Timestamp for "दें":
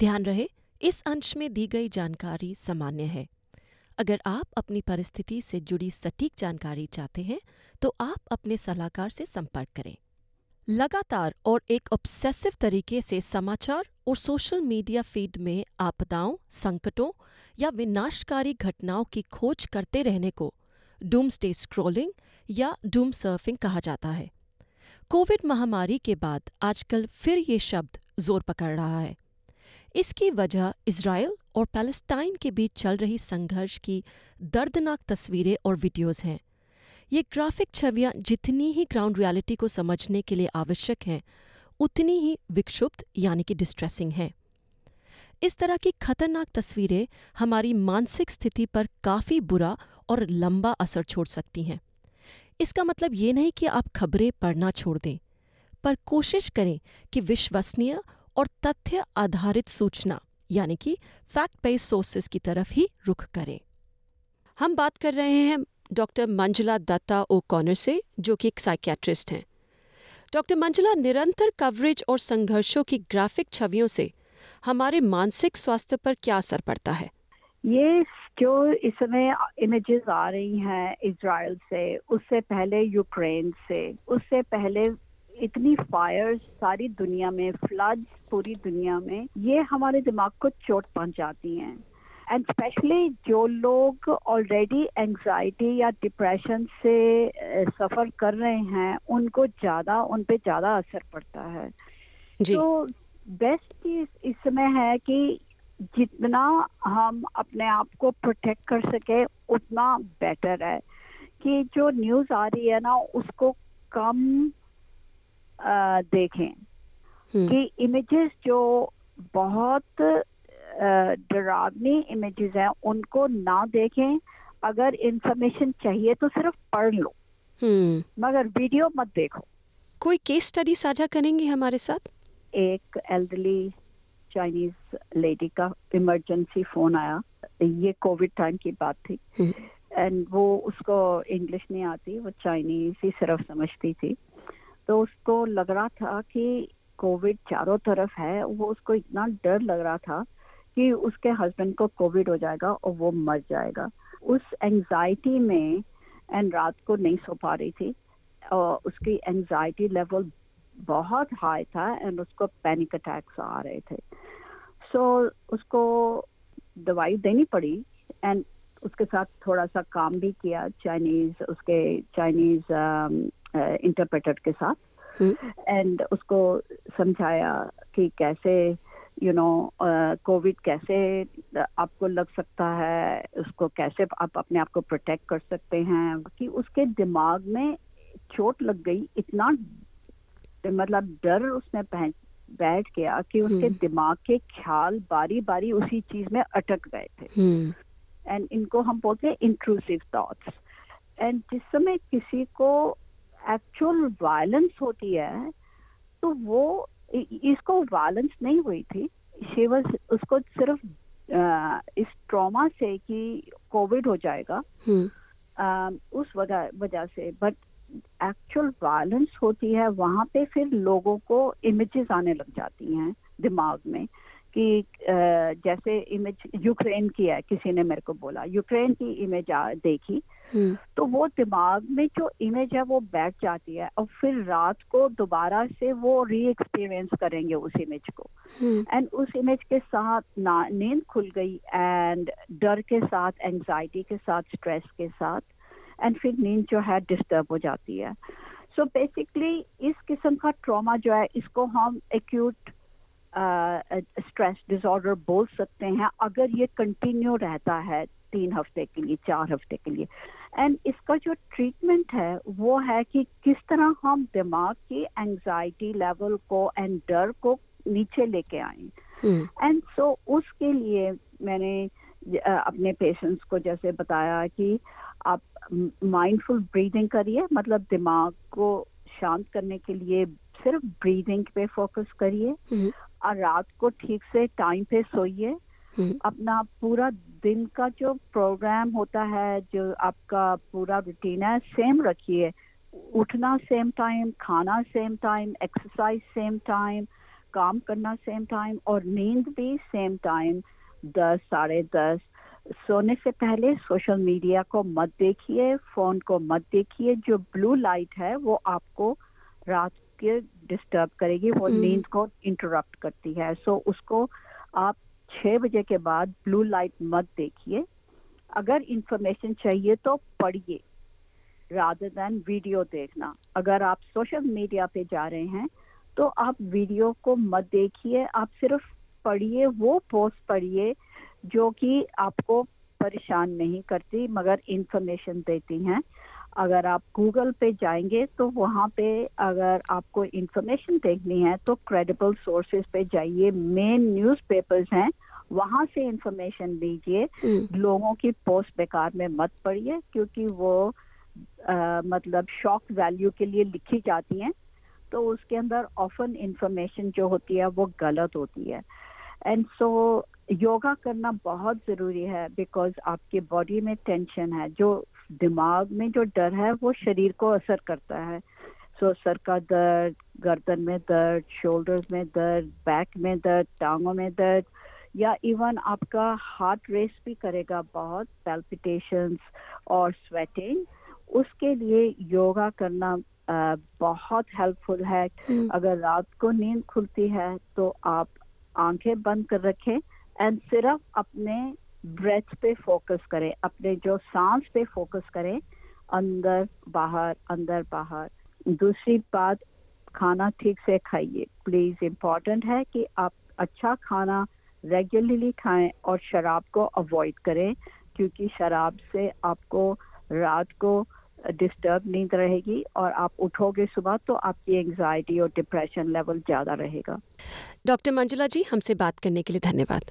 54.98-55.18